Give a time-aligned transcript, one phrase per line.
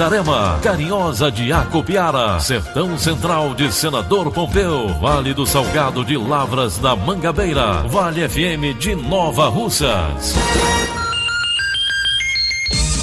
[0.00, 6.96] Itarema, Carinhosa de Acopiara, Sertão Central de Senador Pompeu, Vale do Salgado de Lavras da
[6.96, 10.34] Mangabeira, Vale FM de Nova Russas.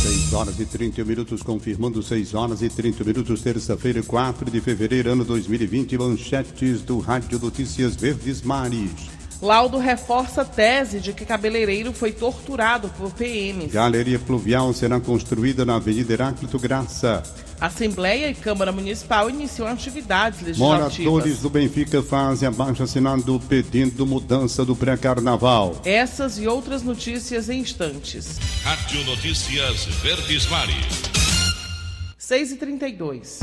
[0.02, 5.12] 6 horas e 30 minutos, confirmando 6 horas e 30 minutos, terça-feira, 4 de fevereiro,
[5.12, 9.17] ano 2020, manchetes do Rádio Notícias Verdes Mares.
[9.42, 13.72] Laudo reforça a tese de que cabeleireiro foi torturado por PMs.
[13.72, 17.22] Galeria pluvial será construída na Avenida Heráclito Graça.
[17.60, 20.98] Assembleia e Câmara Municipal iniciam atividades legislativas.
[21.00, 25.82] Moradores do Benfica fazem abaixo assinado pedindo mudança do pré-carnaval.
[25.84, 28.40] Essas e outras notícias em instantes.
[28.64, 30.76] Rádio Notícias Verdes Mares.
[32.18, 33.40] 6 e 32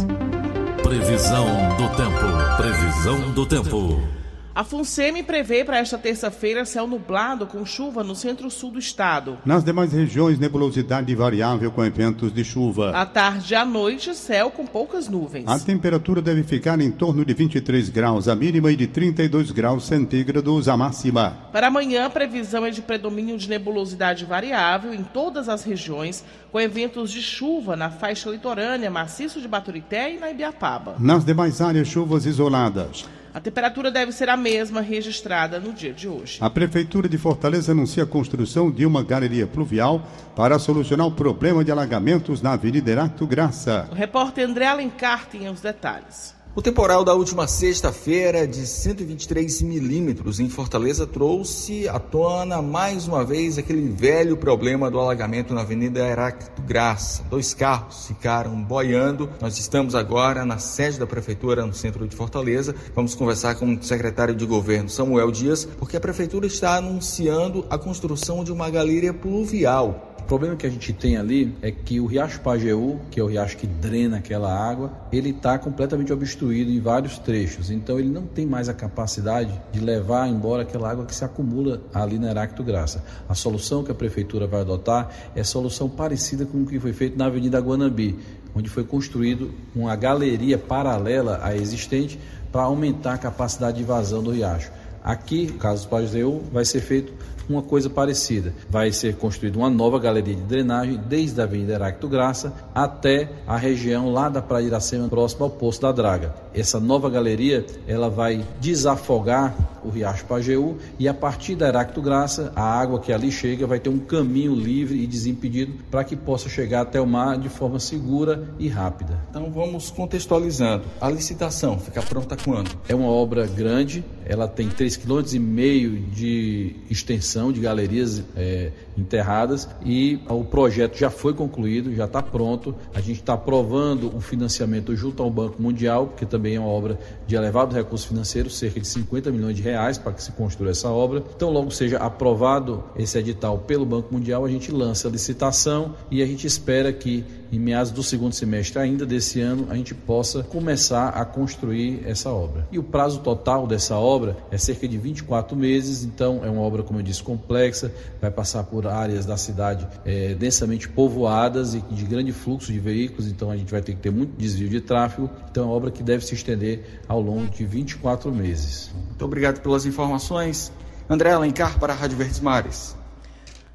[0.83, 2.56] Previsão do tempo.
[2.56, 4.23] Previsão do tempo.
[4.55, 9.37] A FUNSEMI prevê para esta terça-feira céu nublado com chuva no centro-sul do estado.
[9.45, 12.93] Nas demais regiões, nebulosidade variável com eventos de chuva.
[12.93, 15.49] À tarde e à noite, céu com poucas nuvens.
[15.49, 19.87] A temperatura deve ficar em torno de 23 graus a mínima e de 32 graus
[19.87, 21.37] centígrados a máxima.
[21.51, 26.61] Para amanhã, a previsão é de predomínio de nebulosidade variável em todas as regiões, com
[26.61, 30.95] eventos de chuva na faixa litorânea, maciço de Baturité e na Ibiapaba.
[31.01, 33.05] Nas demais áreas, chuvas isoladas.
[33.34, 36.39] A temperatura deve ser a mesma registrada no dia de hoje.
[36.40, 40.06] A Prefeitura de Fortaleza anuncia a construção de uma galeria pluvial
[40.36, 43.89] para solucionar o problema de alagamentos na Avenida Heracto Graça.
[43.90, 46.33] O repórter André Alencar tem os detalhes.
[46.57, 53.25] O temporal da última sexta-feira, de 123 milímetros em Fortaleza, trouxe à tona mais uma
[53.25, 57.25] vez aquele velho problema do alagamento na Avenida Heracto Graça.
[57.29, 59.29] Dois carros ficaram boiando.
[59.41, 62.73] Nós estamos agora na sede da Prefeitura, no centro de Fortaleza.
[62.95, 67.77] Vamos conversar com o secretário de governo, Samuel Dias, porque a Prefeitura está anunciando a
[67.77, 72.07] construção de uma galeria pluvial o problema que a gente tem ali é que o
[72.07, 76.80] Riacho Pajeú, que é o riacho que drena aquela água, ele está completamente obstruído em
[76.80, 77.70] vários trechos.
[77.70, 81.83] Então ele não tem mais a capacidade de levar embora aquela água que se acumula
[81.92, 83.05] ali na Heracto Graça.
[83.29, 87.18] A solução que a prefeitura vai adotar é solução parecida com o que foi feito
[87.18, 88.18] na Avenida Guanambi,
[88.55, 92.18] onde foi construído uma galeria paralela à existente
[92.51, 94.73] para aumentar a capacidade de vazão do riacho.
[95.05, 97.13] Aqui, no caso do Pajeú, vai ser feito
[97.53, 98.55] uma coisa parecida.
[98.69, 103.57] Vai ser construída uma nova galeria de drenagem desde a Avenida Heracto Graça até a
[103.57, 106.35] região lá da Praia Iracema, próximo ao Poço da Draga.
[106.55, 112.53] Essa nova galeria, ela vai desafogar o Riacho Pajeú e a partir da Heracto Graça,
[112.57, 116.49] a água que ali chega vai ter um caminho livre e desimpedido para que possa
[116.49, 119.21] chegar até o mar de forma segura e rápida.
[119.31, 120.85] Então vamos contextualizando.
[121.01, 122.71] A licitação fica pronta quando?
[122.89, 130.20] É uma obra grande, ela tem 3,5 km de extensão de galerias é, enterradas e
[130.28, 132.75] o projeto já foi concluído, já está pronto.
[132.94, 136.99] A gente está aprovando o financiamento junto ao Banco Mundial, porque também é uma obra
[137.26, 140.88] de elevado recurso financeiro, cerca de 50 milhões de reais para que se construa essa
[140.88, 141.22] obra.
[141.34, 146.22] Então, logo seja aprovado esse edital pelo Banco Mundial, a gente lança a licitação e
[146.22, 150.43] a gente espera que em meados do segundo semestre ainda desse ano a gente possa
[150.43, 152.67] começar a construir essa obra.
[152.71, 156.82] E o prazo total dessa obra é cerca de 24 meses, então é uma obra,
[156.82, 162.05] como eu disse, complexa, vai passar por áreas da cidade é, densamente povoadas e de
[162.05, 165.31] grande fluxo de veículos, então a gente vai ter que ter muito desvio de tráfego.
[165.50, 168.90] Então é uma obra que deve se estender ao longo de 24 meses.
[168.94, 170.73] Muito obrigado pelas informações.
[171.08, 172.97] André Alencar para a Rádio Verdes Mares.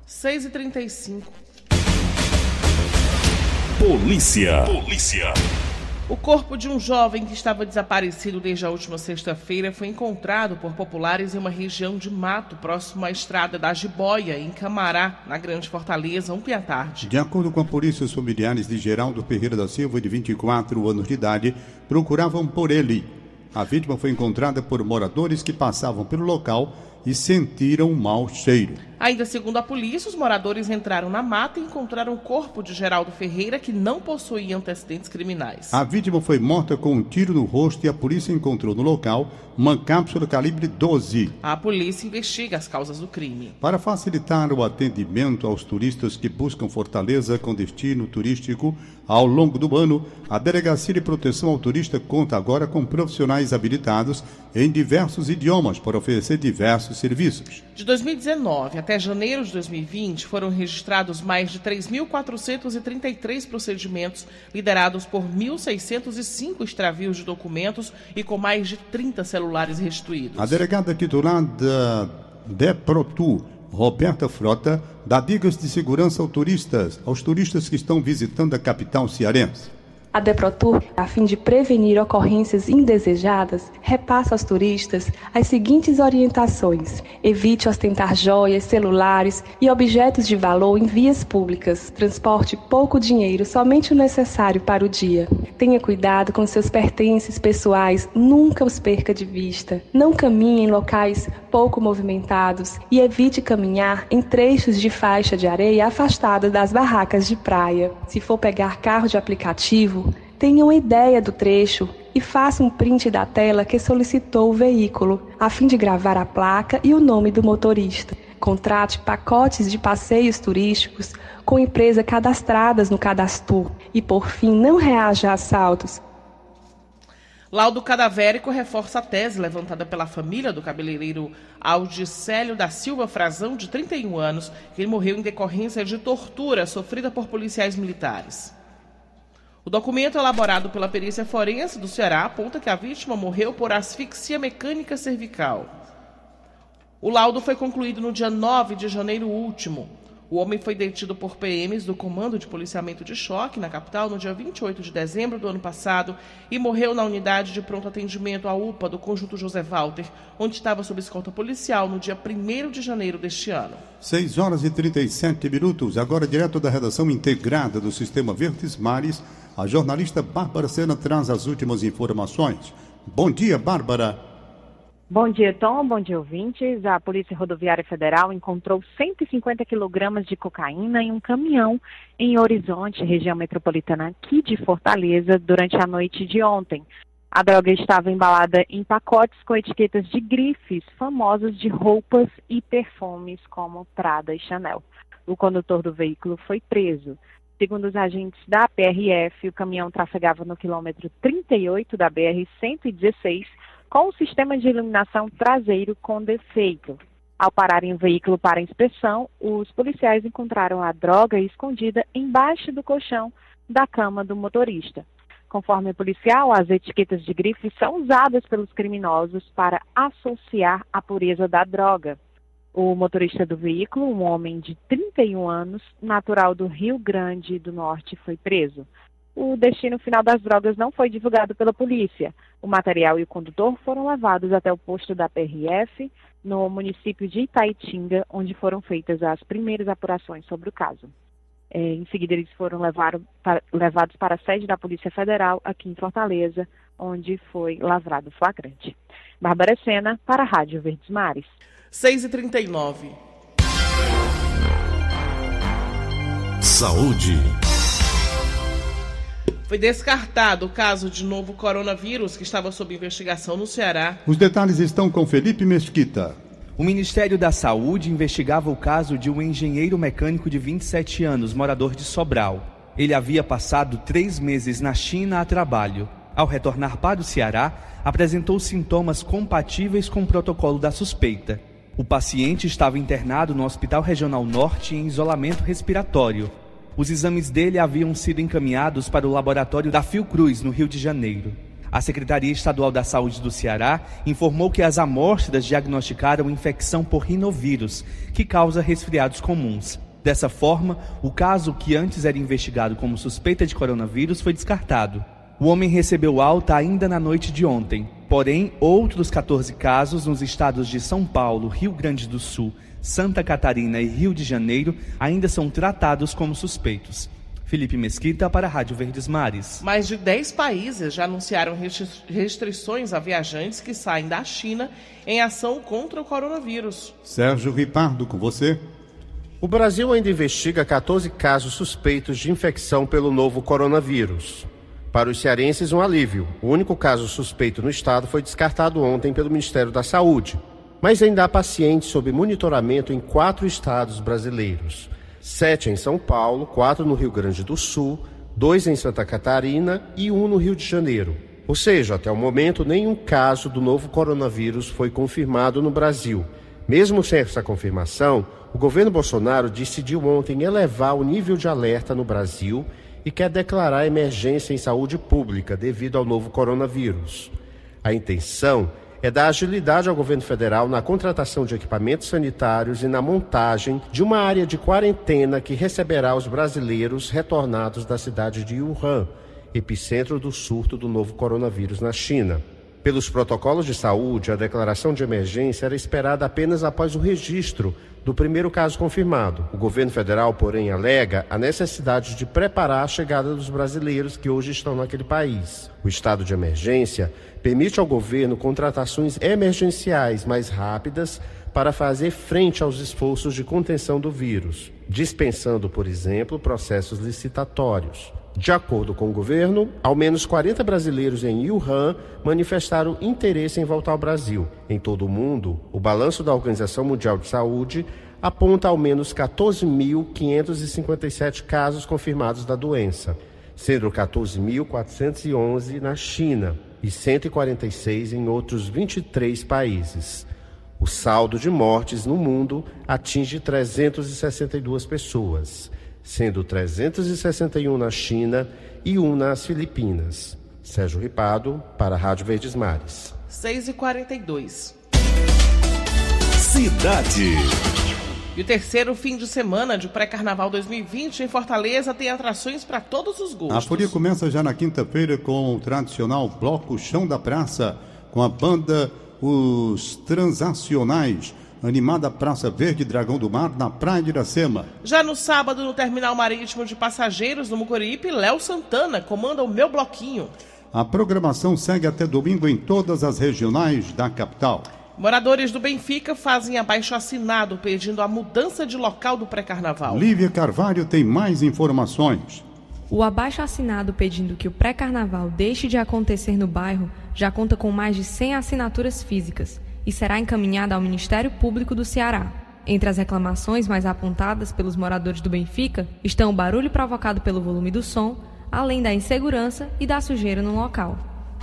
[0.07, 1.21] 6h35.
[3.79, 4.65] Polícia.
[4.65, 5.33] Polícia.
[6.09, 10.73] O corpo de um jovem que estava desaparecido desde a última sexta-feira foi encontrado por
[10.73, 15.69] populares em uma região de mato próximo à estrada da Jiboia, em Camará, na Grande
[15.69, 17.07] Fortaleza, ontem à tarde.
[17.07, 21.07] De acordo com a polícia, os familiares de Geraldo Ferreira da Silva, de 24 anos
[21.07, 21.55] de idade,
[21.87, 23.05] procuravam por ele.
[23.55, 28.88] A vítima foi encontrada por moradores que passavam pelo local e sentiram um mau cheiro.
[28.99, 33.11] Ainda segundo a polícia, os moradores entraram na mata e encontraram o corpo de Geraldo
[33.11, 35.73] Ferreira, que não possuía antecedentes criminais.
[35.73, 39.31] A vítima foi morta com um tiro no rosto e a polícia encontrou no local
[39.57, 41.31] uma cápsula calibre 12.
[41.43, 43.53] A polícia investiga as causas do crime.
[43.59, 48.73] Para facilitar o atendimento aos turistas que buscam Fortaleza com destino turístico
[49.05, 54.23] ao longo do ano, a Delegacia de Proteção ao Turista conta agora com profissionais habilitados
[54.55, 57.61] em diversos idiomas para oferecer diversos serviços.
[57.75, 66.63] De 2019 até janeiro de 2020, foram registrados mais de 3.433 procedimentos, liderados por 1.605
[66.63, 70.39] extravios de documentos e com mais de 30 celulares restituídos.
[70.39, 72.09] A delegada titular da
[72.47, 78.59] DEPROTU, Roberta Frota, dá dicas de segurança aos turistas, aos turistas que estão visitando a
[78.59, 79.78] capital cearense.
[80.11, 87.69] A Deprotur, a fim de prevenir ocorrências indesejadas, repassa aos turistas as seguintes orientações: evite
[87.69, 91.91] ostentar joias, celulares e objetos de valor em vias públicas.
[91.91, 95.27] Transporte pouco dinheiro, somente o necessário para o dia.
[95.59, 99.79] Tenha cuidado com seus pertences pessoais, nunca os perca de vista.
[99.93, 105.85] Não caminhe em locais pouco movimentados e evite caminhar em trechos de faixa de areia
[105.85, 107.91] afastada das barracas de praia.
[108.07, 110.08] Se for pegar carro de aplicativo,
[110.39, 115.29] tenha uma ideia do trecho e faça um print da tela que solicitou o veículo,
[115.37, 118.15] a fim de gravar a placa e o nome do motorista.
[118.39, 121.11] Contrate pacotes de passeios turísticos
[121.43, 126.01] com empresas cadastradas no cadastro e, por fim, não reaja a assaltos.
[127.51, 133.67] Laudo cadavérico reforça a tese levantada pela família do cabeleireiro Audicélio da Silva Frazão, de
[133.67, 138.57] 31 anos, que morreu em decorrência de tortura sofrida por policiais militares.
[139.65, 144.39] O documento elaborado pela perícia forense do Ceará aponta que a vítima morreu por asfixia
[144.39, 145.67] mecânica cervical.
[147.01, 149.89] O laudo foi concluído no dia 9 de janeiro último.
[150.31, 154.17] O homem foi detido por PMs do Comando de Policiamento de Choque, na capital, no
[154.19, 156.15] dia 28 de dezembro do ano passado
[156.51, 160.05] e morreu na unidade de pronto atendimento à UPA do Conjunto José Walter,
[160.37, 163.75] onde estava sob escolta policial no dia 1 de janeiro deste ano.
[163.99, 169.23] 6 horas e 37 minutos, agora direto da redação integrada do Sistema Verdes Mares,
[169.59, 172.73] a jornalista Bárbara Sena traz as últimas informações.
[173.05, 174.17] Bom dia, Bárbara.
[175.09, 175.85] Bom dia, Tom.
[175.85, 176.85] Bom dia, ouvintes.
[176.85, 181.81] A Polícia Rodoviária Federal encontrou 150 quilogramas de cocaína em um caminhão
[182.17, 186.85] em Horizonte, região metropolitana aqui de Fortaleza, durante a noite de ontem.
[187.29, 193.39] A droga estava embalada em pacotes com etiquetas de grifes famosas de roupas e perfumes
[193.49, 194.81] como Prada e Chanel.
[195.27, 197.17] O condutor do veículo foi preso.
[197.59, 203.45] Segundo os agentes da PRF, o caminhão trafegava no quilômetro 38 da BR-116
[203.89, 206.97] com o sistema de iluminação traseiro com defeito.
[207.37, 213.31] Ao pararem o veículo para inspeção, os policiais encontraram a droga escondida embaixo do colchão
[213.69, 215.05] da cama do motorista.
[215.49, 221.45] Conforme o policial, as etiquetas de grife são usadas pelos criminosos para associar a pureza
[221.45, 222.17] da droga.
[222.73, 228.15] O motorista do veículo, um homem de 31 anos, natural do Rio Grande do Norte,
[228.23, 228.85] foi preso
[229.39, 232.35] o destino final das drogas não foi divulgado pela polícia.
[232.61, 236.11] O material e o condutor foram levados até o posto da PRF,
[236.43, 241.09] no município de Itaitinga, onde foram feitas as primeiras apurações sobre o caso.
[241.71, 243.17] É, em seguida, eles foram levar,
[243.71, 246.67] levados para a sede da Polícia Federal, aqui em Fortaleza,
[246.97, 248.93] onde foi lavrado flagrante.
[249.39, 251.45] Bárbara Sena, para a Rádio Verdes Mares.
[251.91, 253.09] 6h39.
[256.61, 257.35] Saúde.
[259.67, 264.19] Foi descartado o caso de novo coronavírus que estava sob investigação no Ceará.
[264.27, 266.35] Os detalhes estão com Felipe Mesquita.
[266.77, 271.95] O Ministério da Saúde investigava o caso de um engenheiro mecânico de 27 anos, morador
[271.95, 272.93] de Sobral.
[272.97, 276.07] Ele havia passado três meses na China a trabalho.
[276.35, 277.73] Ao retornar para o Ceará,
[278.05, 281.59] apresentou sintomas compatíveis com o protocolo da suspeita.
[281.99, 286.49] O paciente estava internado no Hospital Regional Norte em isolamento respiratório.
[286.95, 291.51] Os exames dele haviam sido encaminhados para o laboratório da Fiocruz, no Rio de Janeiro.
[291.91, 298.05] A Secretaria Estadual da Saúde do Ceará informou que as amostras diagnosticaram infecção por rinovírus,
[298.33, 299.99] que causa resfriados comuns.
[300.23, 305.21] Dessa forma, o caso que antes era investigado como suspeita de coronavírus foi descartado.
[305.59, 308.07] O homem recebeu alta ainda na noite de ontem.
[308.29, 312.71] Porém, outros 14 casos nos estados de São Paulo, Rio Grande do Sul,
[313.01, 317.27] Santa Catarina e Rio de Janeiro ainda são tratados como suspeitos.
[317.65, 319.81] Felipe Mesquita para a Rádio Verdes Mares.
[319.81, 321.75] Mais de 10 países já anunciaram
[322.27, 324.91] restrições a viajantes que saem da China
[325.25, 327.13] em ação contra o coronavírus.
[327.23, 328.79] Sérgio Ripardo, com você.
[329.59, 334.67] O Brasil ainda investiga 14 casos suspeitos de infecção pelo novo coronavírus.
[335.19, 336.47] Para os cearenses, um alívio.
[336.61, 340.57] O único caso suspeito no estado foi descartado ontem pelo Ministério da Saúde.
[341.01, 345.09] Mas ainda há pacientes sob monitoramento em quatro estados brasileiros
[345.41, 348.17] sete em São Paulo, quatro no Rio Grande do Sul,
[348.55, 351.35] dois em Santa Catarina e um no Rio de Janeiro.
[351.67, 356.45] Ou seja, até o momento, nenhum caso do novo coronavírus foi confirmado no Brasil.
[356.87, 362.23] Mesmo sem essa confirmação, o governo Bolsonaro decidiu ontem elevar o nível de alerta no
[362.23, 362.85] Brasil
[363.29, 367.51] e quer declarar emergência em saúde pública devido ao novo coronavírus.
[368.03, 373.21] A intenção é dar agilidade ao governo federal na contratação de equipamentos sanitários e na
[373.21, 379.27] montagem de uma área de quarentena que receberá os brasileiros retornados da cidade de Wuhan,
[379.75, 382.59] epicentro do surto do novo coronavírus na China.
[383.03, 388.33] Pelos protocolos de saúde, a declaração de emergência era esperada apenas após o registro do
[388.33, 389.67] primeiro caso confirmado.
[389.73, 394.71] O governo federal, porém, alega a necessidade de preparar a chegada dos brasileiros que hoje
[394.71, 395.89] estão naquele país.
[396.03, 401.41] O estado de emergência permite ao governo contratações emergenciais mais rápidas
[401.73, 408.33] para fazer frente aos esforços de contenção do vírus, dispensando, por exemplo, processos licitatórios.
[408.59, 414.11] De acordo com o governo, ao menos 40 brasileiros em Wuhan manifestaram interesse em voltar
[414.11, 414.67] ao Brasil.
[414.89, 418.05] Em todo o mundo, o balanço da Organização Mundial de Saúde
[418.41, 423.37] aponta ao menos 14.557 casos confirmados da doença,
[423.77, 430.45] sendo 14.411 na China e 146 em outros 23 países.
[430.99, 435.89] O saldo de mortes no mundo atinge 362 pessoas
[436.23, 438.67] sendo 361 na China
[439.03, 440.57] e um nas Filipinas.
[440.83, 443.33] Sérgio Ripado, para a Rádio Verdes Mares.
[443.47, 444.95] 6 e 42
[446.57, 447.55] Cidade.
[448.55, 453.39] E o terceiro fim de semana de pré-carnaval 2020 em Fortaleza tem atrações para todos
[453.39, 453.77] os gostos.
[453.77, 457.97] A folia começa já na quinta-feira com o tradicional Bloco Chão da Praça,
[458.31, 459.11] com a banda
[459.41, 464.85] Os Transacionais animada Praça Verde Dragão do Mar, na Praia de Iracema.
[465.03, 469.89] Já no sábado, no Terminal Marítimo de Passageiros, no Mucuripe, Léo Santana comanda o Meu
[469.89, 470.49] Bloquinho.
[470.91, 474.83] A programação segue até domingo em todas as regionais da capital.
[475.17, 480.17] Moradores do Benfica fazem abaixo assinado pedindo a mudança de local do pré-carnaval.
[480.17, 482.63] Lívia Carvalho tem mais informações.
[483.09, 487.91] O abaixo assinado pedindo que o pré-carnaval deixe de acontecer no bairro já conta com
[487.91, 492.51] mais de 100 assinaturas físicas e será encaminhada ao Ministério Público do Ceará.
[492.87, 497.91] Entre as reclamações mais apontadas pelos moradores do Benfica estão o barulho provocado pelo volume
[497.91, 498.35] do som,
[498.71, 501.15] além da insegurança e da sujeira no local.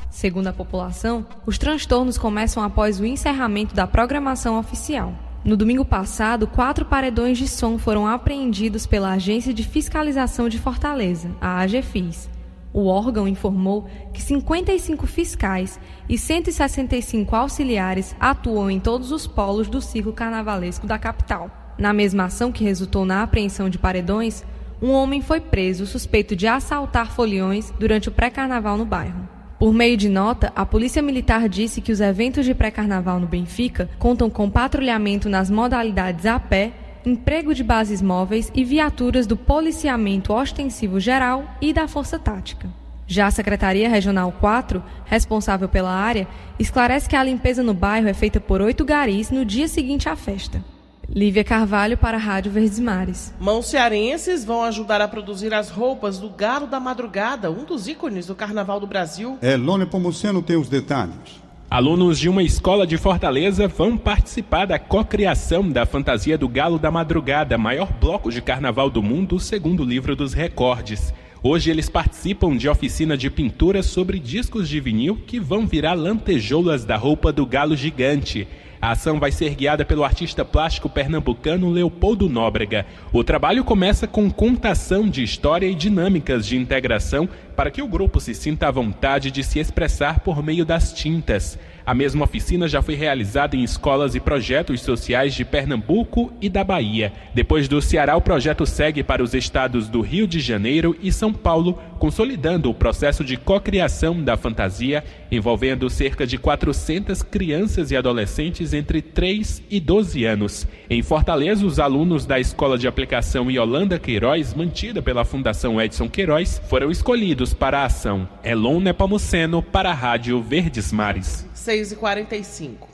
[0.09, 5.13] Segundo a população, os transtornos começam após o encerramento da programação oficial.
[5.45, 11.33] No domingo passado, quatro paredões de som foram apreendidos pela Agência de Fiscalização de Fortaleza,
[11.41, 12.31] a AGFIS,
[12.77, 19.81] o órgão informou que 55 fiscais e 165 auxiliares atuam em todos os polos do
[19.81, 21.51] ciclo carnavalesco da capital.
[21.79, 24.45] Na mesma ação que resultou na apreensão de paredões,
[24.81, 29.27] um homem foi preso suspeito de assaltar foliões durante o pré-carnaval no bairro.
[29.59, 33.89] Por meio de nota, a Polícia Militar disse que os eventos de pré-carnaval no Benfica
[33.99, 36.75] contam com patrulhamento nas modalidades a pé
[37.07, 42.69] emprego de bases móveis e viaturas do policiamento ostensivo geral e da Força Tática.
[43.07, 46.27] Já a Secretaria Regional 4, responsável pela área,
[46.59, 50.17] esclarece que a limpeza no bairro é feita por oito garis no dia seguinte à
[50.17, 50.61] festa.
[51.09, 53.33] Lívia Carvalho para a Rádio Verdes Mares.
[53.39, 58.27] Mãos cearenses vão ajudar a produzir as roupas do Galo da Madrugada, um dos ícones
[58.27, 59.39] do Carnaval do Brasil.
[59.41, 61.46] Elone Pomuceno tem os detalhes.
[61.69, 66.93] Alunos de uma escola de Fortaleza vão participar da cocriação da fantasia do Galo da
[66.93, 71.13] Madrugada, maior bloco de carnaval do mundo, segundo o livro dos recordes.
[71.43, 76.85] Hoje eles participam de oficina de pintura sobre discos de vinil que vão virar lantejoulas
[76.85, 78.47] da roupa do galo gigante.
[78.81, 82.87] A ação vai ser guiada pelo artista plástico pernambucano Leopoldo Nóbrega.
[83.13, 88.21] O trabalho começa com contação de história e dinâmicas de integração para que o grupo
[88.21, 91.59] se sinta à vontade de se expressar por meio das tintas.
[91.87, 96.65] A mesma oficina já foi realizada em escolas e projetos sociais de Pernambuco e da
[96.65, 97.13] Bahia.
[97.33, 101.33] Depois do Ceará, o projeto segue para os estados do Rio de Janeiro e São
[101.33, 108.75] Paulo, consolidando o processo de cocriação da fantasia, envolvendo cerca de 400 crianças e adolescentes
[108.75, 110.67] entre 3 e 12 anos.
[110.91, 116.61] Em Fortaleza, os alunos da Escola de Aplicação Yolanda Queiroz, mantida pela Fundação Edson Queiroz,
[116.69, 118.29] foram escolhidos para a ação.
[118.43, 121.47] Elon Nepomuceno para a Rádio Verdes Mares.
[121.55, 122.89] 6 e 45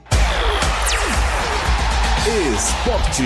[2.54, 3.22] Esporte.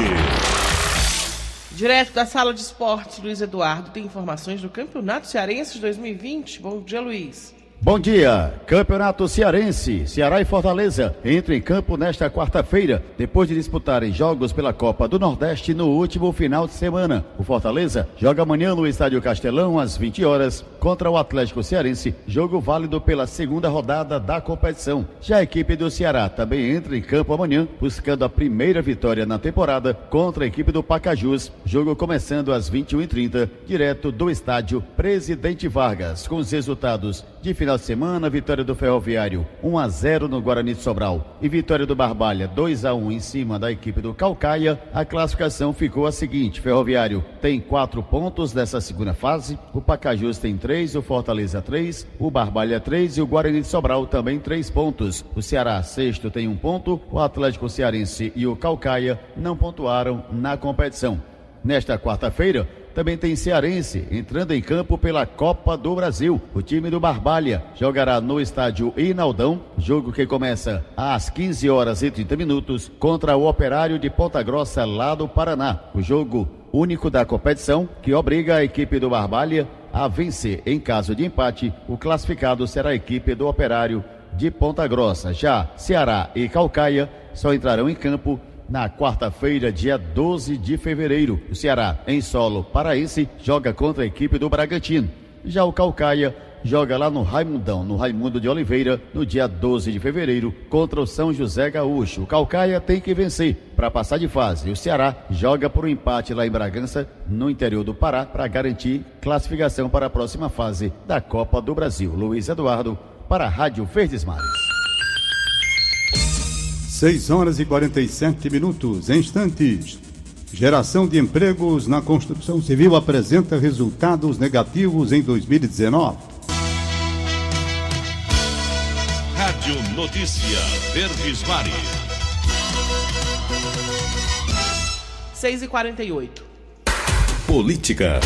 [1.72, 6.62] Direto da sala de esportes, Luiz Eduardo tem informações do Campeonato Cearense de 2020.
[6.62, 7.54] Bom dia, Luiz.
[7.78, 10.08] Bom dia, Campeonato Cearense.
[10.08, 15.18] Ceará e Fortaleza entram em campo nesta quarta-feira, depois de disputarem jogos pela Copa do
[15.18, 17.24] Nordeste no último final de semana.
[17.38, 22.60] O Fortaleza joga amanhã no Estádio Castelão às 20 horas contra o Atlético Cearense, jogo
[22.60, 25.04] válido pela segunda rodada da competição.
[25.20, 29.36] Já a equipe do Ceará também entra em campo amanhã, buscando a primeira vitória na
[29.36, 36.28] temporada contra a equipe do Pacajus, jogo começando às 21h30, direto do estádio Presidente Vargas,
[36.28, 40.74] com os resultados de final de semana, vitória do Ferroviário 1 a 0 no Guarani
[40.74, 44.80] de Sobral e vitória do Barbalha 2 a 1 em cima da equipe do Calcaia.
[44.92, 50.56] A classificação ficou a seguinte: Ferroviário tem quatro pontos nessa segunda fase, o Pacajus tem
[50.56, 55.24] três, o Fortaleza três, o Barbalha três e o Guarani de Sobral também três pontos.
[55.34, 60.56] O Ceará sexto tem um ponto, o Atlético Cearense e o Calcaia não pontuaram na
[60.56, 61.22] competição.
[61.64, 66.40] Nesta quarta-feira, também tem Cearense entrando em campo pela Copa do Brasil.
[66.54, 72.10] O time do Barbalha jogará no estádio Inaldão, jogo que começa às 15 horas e
[72.10, 75.78] 30 minutos contra o Operário de Ponta Grossa, lá do Paraná.
[75.94, 80.62] O jogo único da competição que obriga a equipe do Barbalha a vencer.
[80.66, 85.32] Em caso de empate, o classificado será a equipe do Operário de Ponta Grossa.
[85.32, 88.38] Já Ceará e Calcaia só entrarão em campo
[88.68, 91.40] na quarta-feira, dia 12 de fevereiro.
[91.50, 95.08] O Ceará, em solo paraense, joga contra a equipe do Bragantino.
[95.42, 96.36] Já o Calcaia
[96.66, 101.06] joga lá no Raimundão, no Raimundo de Oliveira, no dia 12 de fevereiro, contra o
[101.06, 102.22] São José Gaúcho.
[102.22, 104.70] O Calcaia tem que vencer para passar de fase.
[104.70, 109.04] O Ceará joga por um empate lá em Bragança, no interior do Pará, para garantir
[109.20, 112.12] classificação para a próxima fase da Copa do Brasil.
[112.12, 114.44] Luiz Eduardo, para a Rádio Verdes Mares.
[116.88, 119.10] 6 horas e 47 minutos.
[119.10, 119.98] Em instantes.
[120.52, 126.35] Geração de empregos na construção civil apresenta resultados negativos em 2019.
[129.66, 130.58] Rádio Notícia
[130.92, 131.72] Verdes Mares.
[135.34, 136.44] 6 e 48
[137.48, 138.20] Política.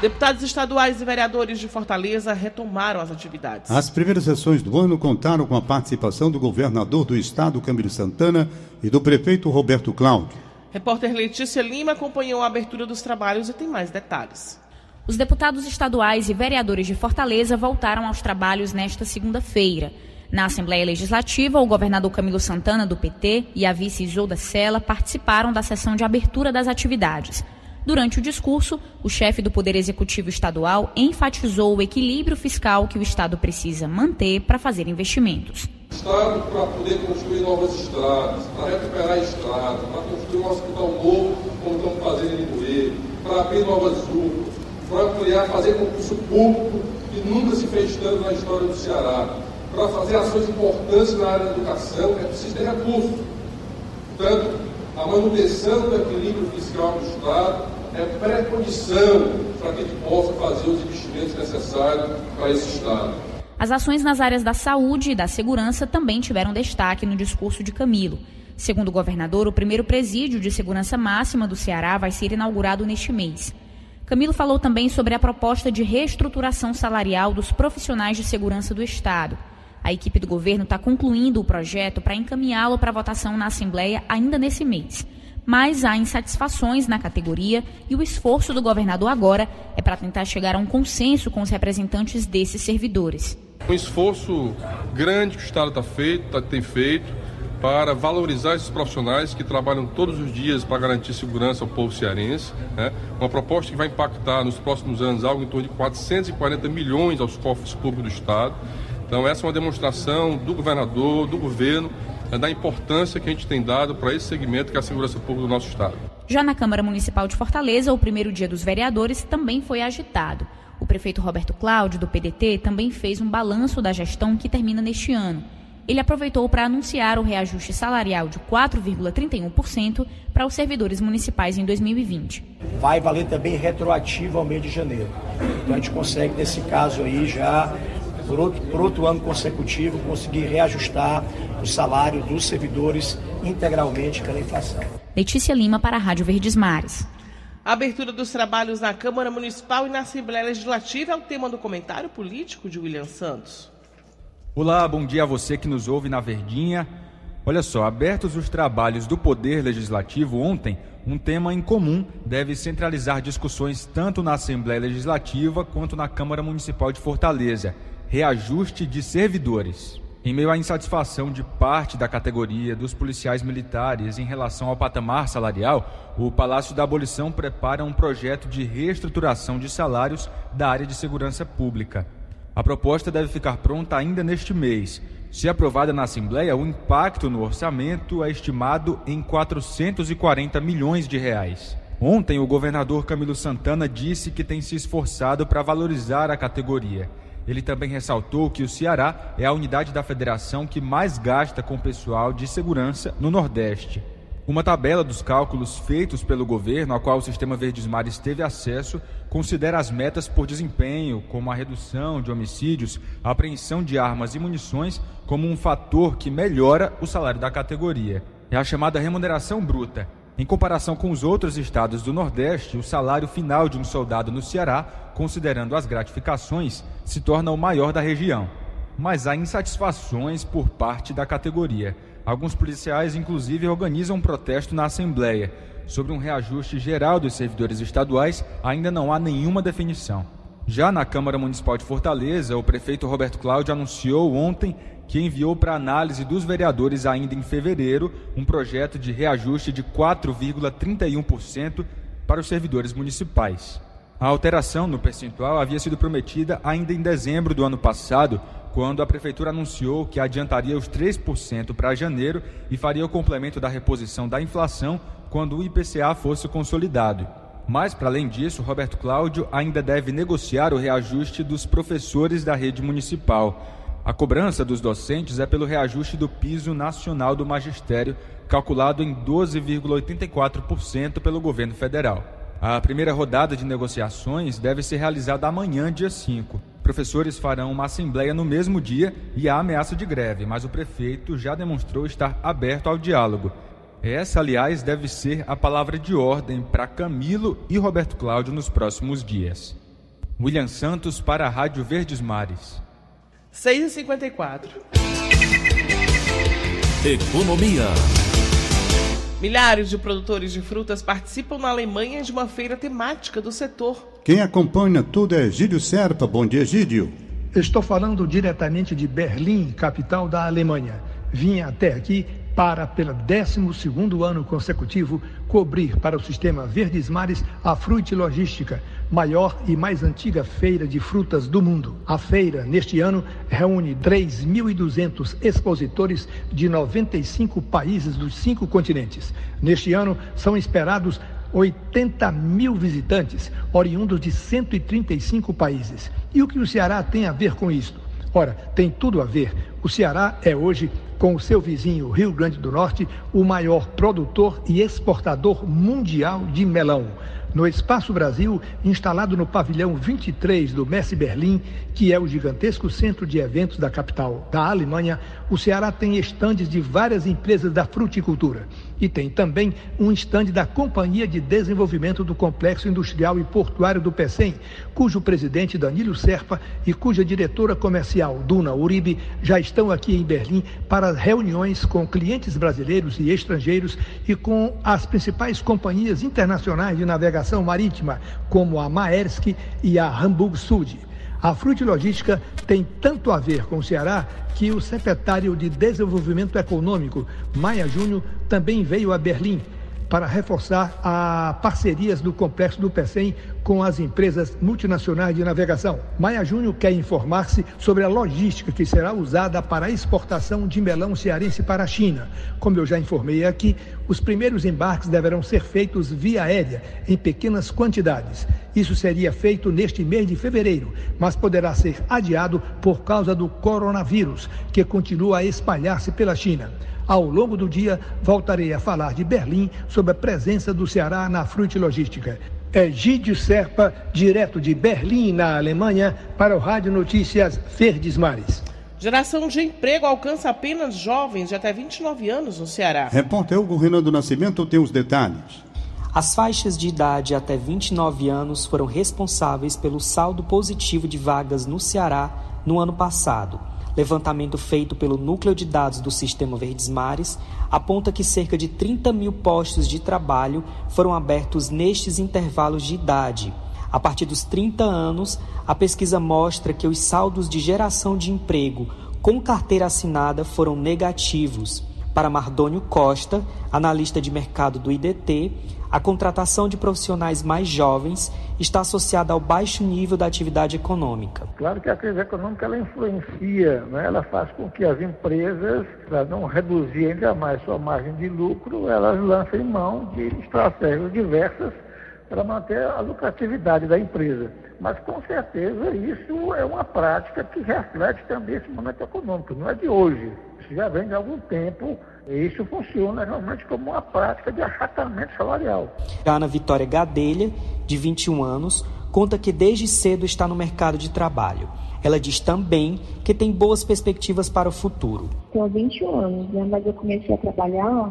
[0.00, 3.70] Deputados estaduais e vereadores de Fortaleza retomaram as atividades.
[3.70, 8.50] As primeiras sessões do ano contaram com a participação do governador do estado, Camilo Santana,
[8.82, 10.36] e do prefeito Roberto Cláudio.
[10.72, 14.60] Repórter Letícia Lima acompanhou a abertura dos trabalhos e tem mais detalhes.
[15.06, 19.92] Os deputados estaduais e vereadores de Fortaleza voltaram aos trabalhos nesta segunda-feira.
[20.30, 25.52] Na Assembleia Legislativa, o governador Camilo Santana, do PT, e a vice Isolda Sela participaram
[25.52, 27.44] da sessão de abertura das atividades.
[27.86, 33.02] Durante o discurso, o chefe do Poder Executivo Estadual enfatizou o equilíbrio fiscal que o
[33.02, 35.68] Estado precisa manter para fazer investimentos.
[35.92, 41.76] Estado para poder construir novas estradas, para recuperar estradas, para construir um hospital novo, como
[41.76, 44.48] estamos fazendo em Limoeiro, para abrir novas ruas,
[44.90, 49.38] para ampliar, fazer concurso público que nunca se fez tanto na história do Ceará,
[49.76, 53.20] para fazer ações importantes na área da educação, é preciso ter recursos.
[54.16, 54.58] Portanto,
[54.96, 60.80] a manutenção do equilíbrio fiscal do Estado é pré-condição para que gente possa fazer os
[60.80, 63.14] investimentos necessários para esse Estado.
[63.58, 67.72] As ações nas áreas da saúde e da segurança também tiveram destaque no discurso de
[67.72, 68.18] Camilo.
[68.56, 73.12] Segundo o governador, o primeiro presídio de segurança máxima do Ceará vai ser inaugurado neste
[73.12, 73.54] mês.
[74.06, 79.36] Camilo falou também sobre a proposta de reestruturação salarial dos profissionais de segurança do Estado.
[79.86, 84.36] A equipe do governo está concluindo o projeto para encaminhá-lo para votação na Assembleia ainda
[84.36, 85.06] nesse mês
[85.48, 90.56] mas há insatisfações na categoria e o esforço do governador agora é para tentar chegar
[90.56, 93.38] a um consenso com os representantes desses servidores.
[93.68, 94.56] Um esforço
[94.92, 97.06] grande que o Estado está feito, tá, tem feito
[97.60, 102.52] para valorizar esses profissionais que trabalham todos os dias para garantir segurança ao povo cearense.
[102.76, 102.92] Né?
[103.18, 107.36] Uma proposta que vai impactar nos próximos anos algo em torno de 440 milhões aos
[107.36, 108.54] cofres públicos do Estado.
[109.06, 111.90] Então, essa é uma demonstração do governador, do governo,
[112.30, 115.18] é da importância que a gente tem dado para esse segmento que é a segurança
[115.18, 115.94] pública do nosso Estado.
[116.26, 120.44] Já na Câmara Municipal de Fortaleza, o primeiro dia dos vereadores também foi agitado.
[120.80, 125.12] O prefeito Roberto Cláudio, do PDT, também fez um balanço da gestão que termina neste
[125.12, 125.42] ano.
[125.88, 132.42] ele aproveitou para anunciar o reajuste salarial de 4,31% para os servidores municipais em 2020.
[132.80, 135.08] Vai valer também retroativo ao mês de janeiro.
[135.62, 137.72] Então a gente consegue, nesse caso aí, já
[138.26, 141.24] por outro, por outro ano consecutivo, conseguir reajustar
[141.62, 144.84] o salário dos servidores integralmente pela inflação.
[145.16, 147.06] Letícia Lima para a Rádio Verdes Mares.
[147.64, 151.58] A abertura dos trabalhos na Câmara Municipal e na Assembleia Legislativa é o tema do
[151.58, 153.70] comentário político de William Santos.
[154.54, 156.86] Olá, bom dia a você que nos ouve na Verdinha.
[157.44, 163.22] Olha só, abertos os trabalhos do Poder Legislativo ontem, um tema em comum deve centralizar
[163.22, 167.74] discussões tanto na Assembleia Legislativa quanto na Câmara Municipal de Fortaleza:
[168.08, 170.00] reajuste de servidores.
[170.24, 175.28] Em meio à insatisfação de parte da categoria dos policiais militares em relação ao patamar
[175.28, 180.94] salarial, o Palácio da Abolição prepara um projeto de reestruturação de salários da área de
[180.94, 182.06] segurança pública.
[182.54, 185.02] A proposta deve ficar pronta ainda neste mês.
[185.30, 191.76] Se aprovada na Assembleia, o impacto no orçamento é estimado em 440 milhões de reais.
[192.00, 197.10] Ontem, o governador Camilo Santana disse que tem se esforçado para valorizar a categoria.
[197.46, 201.78] Ele também ressaltou que o Ceará é a unidade da federação que mais gasta com
[201.78, 204.02] pessoal de segurança no Nordeste.
[204.48, 209.02] Uma tabela dos cálculos feitos pelo governo, a qual o Sistema Verdes Mares teve acesso,
[209.28, 214.38] considera as metas por desempenho, como a redução de homicídios, a apreensão de armas e
[214.38, 218.22] munições, como um fator que melhora o salário da categoria.
[218.48, 223.26] É a chamada remuneração bruta, em comparação com os outros estados do Nordeste, o salário
[223.26, 224.82] final de um soldado no Ceará,
[225.14, 228.46] considerando as gratificações, se torna o maior da região.
[228.98, 231.96] Mas há insatisfações por parte da categoria.
[232.24, 235.52] Alguns policiais, inclusive, organizam um protesto na Assembleia.
[235.86, 240.26] Sobre um reajuste geral dos servidores estaduais, ainda não há nenhuma definição.
[240.66, 244.76] Já na Câmara Municipal de Fortaleza, o prefeito Roberto Cláudio anunciou ontem
[245.08, 251.84] que enviou para análise dos vereadores ainda em fevereiro um projeto de reajuste de 4,31%
[252.26, 253.80] para os servidores municipais.
[254.18, 258.40] A alteração no percentual havia sido prometida ainda em dezembro do ano passado,
[258.72, 263.68] quando a prefeitura anunciou que adiantaria os 3% para janeiro e faria o complemento da
[263.68, 267.26] reposição da inflação quando o IPCA fosse consolidado.
[267.68, 272.80] Mas, para além disso, Roberto Cláudio ainda deve negociar o reajuste dos professores da rede
[272.80, 273.85] municipal.
[274.06, 278.16] A cobrança dos docentes é pelo reajuste do piso nacional do magistério,
[278.46, 282.22] calculado em 12,84% pelo governo federal.
[282.60, 286.62] A primeira rodada de negociações deve ser realizada amanhã, dia 5.
[286.84, 291.36] Professores farão uma assembleia no mesmo dia e há ameaça de greve, mas o prefeito
[291.36, 293.50] já demonstrou estar aberto ao diálogo.
[294.04, 299.24] Essa, aliás, deve ser a palavra de ordem para Camilo e Roberto Cláudio nos próximos
[299.24, 299.76] dias.
[300.40, 302.85] William Santos para a Rádio Verdes Mares.
[303.56, 304.68] 6h54.
[307.04, 307.86] Economia.
[309.40, 314.20] Milhares de produtores de frutas participam na Alemanha de uma feira temática do setor.
[314.24, 316.26] Quem acompanha tudo é Gídio Serpa.
[316.26, 317.10] Bom dia, Gídio.
[317.54, 321.00] Estou falando diretamente de Berlim, capital da Alemanha.
[321.32, 323.60] Vim até aqui para, pelo 12
[324.22, 330.44] ano consecutivo, cobrir para o sistema Verdes Mares a Fruit Logística, maior e mais antiga
[330.44, 331.96] feira de frutas do mundo.
[332.06, 339.32] A feira, neste ano, reúne 3.200 expositores de 95 países dos cinco continentes.
[339.62, 341.20] Neste ano, são esperados
[341.52, 346.10] 80 mil visitantes, oriundos de 135 países.
[346.34, 347.98] E o que o Ceará tem a ver com isto?
[348.34, 349.54] Ora, tem tudo a ver.
[349.82, 354.62] O Ceará é hoje, com o seu vizinho Rio Grande do Norte, o maior produtor
[354.66, 357.06] e exportador mundial de melão.
[357.54, 361.62] No Espaço Brasil, instalado no pavilhão 23 do Messi Berlim,
[361.94, 366.68] que é o gigantesco centro de eventos da capital da Alemanha, o Ceará tem estandes
[366.68, 368.68] de várias empresas da fruticultura
[369.00, 374.12] e tem também um estande da Companhia de Desenvolvimento do Complexo Industrial e Portuário do
[374.12, 374.54] PECEM,
[374.94, 380.62] cujo presidente Danilo Serpa e cuja diretora comercial Duna Uribe já estão aqui em Berlim
[380.88, 387.62] para reuniões com clientes brasileiros e estrangeiros e com as principais companhias internacionais de navegação
[387.62, 390.98] marítima, como a Maersk e a Hamburg Sud.
[391.46, 396.58] A Frute Logística tem tanto a ver com o Ceará que o secretário de Desenvolvimento
[396.58, 399.62] Econômico, Maia Júnior, também veio a Berlim.
[400.08, 405.98] Para reforçar a parcerias do complexo do PECEM com as empresas multinacionais de navegação.
[406.18, 411.16] Maia Júnior quer informar-se sobre a logística que será usada para a exportação de melão
[411.16, 412.28] cearense para a China.
[412.60, 413.74] Como eu já informei aqui,
[414.06, 418.46] os primeiros embarques deverão ser feitos via aérea, em pequenas quantidades.
[418.74, 424.48] Isso seria feito neste mês de fevereiro, mas poderá ser adiado por causa do coronavírus,
[424.72, 426.70] que continua a espalhar-se pela China.
[427.08, 431.46] Ao longo do dia, voltarei a falar de Berlim sobre a presença do Ceará na
[431.46, 432.38] Fruit Logística.
[432.72, 438.62] É Gídio Serpa, direto de Berlim, na Alemanha, para o Rádio Notícias Verdes Mares.
[438.98, 443.08] Geração de emprego alcança apenas jovens de até 29 anos no Ceará.
[443.08, 445.64] Repórter Hugo Renan do Nascimento tem os detalhes.
[446.12, 451.78] As faixas de idade até 29 anos foram responsáveis pelo saldo positivo de vagas no
[451.78, 452.30] Ceará
[452.64, 453.60] no ano passado.
[453.96, 457.38] Levantamento feito pelo Núcleo de Dados do Sistema Verdes Mares
[457.70, 463.54] aponta que cerca de 30 mil postos de trabalho foram abertos nestes intervalos de idade.
[463.90, 468.86] A partir dos 30 anos, a pesquisa mostra que os saldos de geração de emprego
[469.22, 471.82] com carteira assinada foram negativos.
[472.12, 475.52] Para Mardônio Costa, analista de mercado do IDT,
[475.90, 481.46] a contratação de profissionais mais jovens está associada ao baixo nível da atividade econômica.
[481.56, 484.06] Claro que a crise econômica ela influencia, né?
[484.06, 488.88] ela faz com que as empresas, para não reduzir ainda mais sua margem de lucro,
[488.88, 491.72] elas lancem mão de estratégias diversas
[492.28, 494.50] para manter a lucratividade da empresa.
[494.80, 499.74] Mas com certeza isso é uma prática que reflete também esse momento econômico, não é
[499.74, 500.32] de hoje.
[500.60, 501.96] Isso já vem de algum tempo
[502.28, 505.88] e isso funciona realmente como uma prática de achatamento salarial.
[506.24, 507.50] Ana Vitória Gadelha,
[507.86, 511.68] de 21 anos, conta que desde cedo está no mercado de trabalho.
[512.02, 515.30] Ela diz também que tem boas perspectivas para o futuro.
[515.52, 516.66] Tenho 21 anos, né?
[516.68, 518.10] mas eu comecei a trabalhar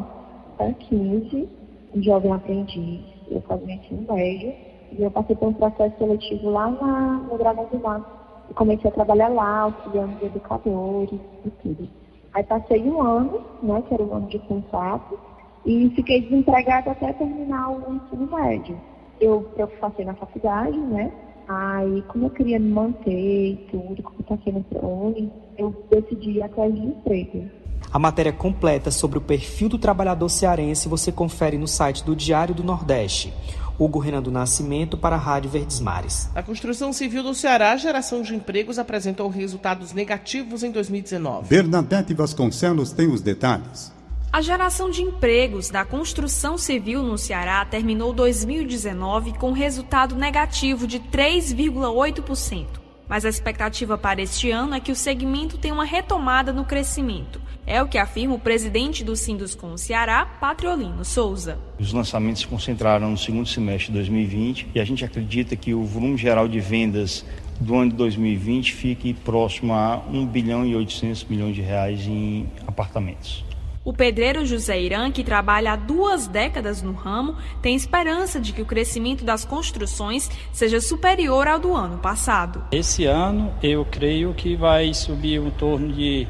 [0.58, 1.48] há 15,
[1.94, 3.00] um jovem aprendiz.
[3.30, 4.52] Eu fazia ensino médio
[4.92, 8.44] e eu passei por um processo seletivo lá na, no Dragão do Mar.
[8.50, 11.88] E comecei a trabalhar lá, auxiliando os educadores e tudo.
[12.36, 15.18] Aí passei um ano, né, que era o um ano de contrato,
[15.64, 18.78] e fiquei desempregada até terminar o ensino médio.
[19.18, 21.10] Eu, eu passei na faculdade, né?
[21.48, 26.42] Aí, como eu queria me manter e tudo, como está sendo ruim, eu decidi ir
[26.42, 27.48] atrás de emprego.
[27.90, 32.54] A matéria completa sobre o perfil do trabalhador cearense você confere no site do Diário
[32.54, 33.32] do Nordeste.
[33.78, 36.30] Hugo Renan do Nascimento para a Rádio Verdes Mares.
[36.34, 41.48] A construção civil do Ceará, a geração de empregos apresentou resultados negativos em 2019.
[41.48, 43.92] Bernadette Vasconcelos tem os detalhes.
[44.32, 51.00] A geração de empregos da construção civil no Ceará terminou 2019 com resultado negativo de
[51.00, 52.66] 3,8%.
[53.08, 57.40] Mas a expectativa para este ano é que o segmento tenha uma retomada no crescimento.
[57.68, 61.58] É o que afirma o presidente do Sinduscom Ceará, Patriolino Souza.
[61.80, 65.82] Os lançamentos se concentraram no segundo semestre de 2020 e a gente acredita que o
[65.82, 67.24] volume geral de vendas
[67.58, 72.48] do ano de 2020 fique próximo a 1 bilhão e 800 milhões de reais em
[72.68, 73.44] apartamentos.
[73.84, 78.62] O pedreiro José Irã, que trabalha há duas décadas no ramo, tem esperança de que
[78.62, 82.64] o crescimento das construções seja superior ao do ano passado.
[82.70, 86.28] Esse ano eu creio que vai subir em torno de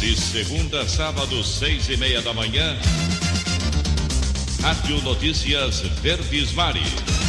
[0.00, 2.76] De segunda a sábado, seis e meia da manhã,
[4.60, 7.23] Rádio Notícias Verdes Mares.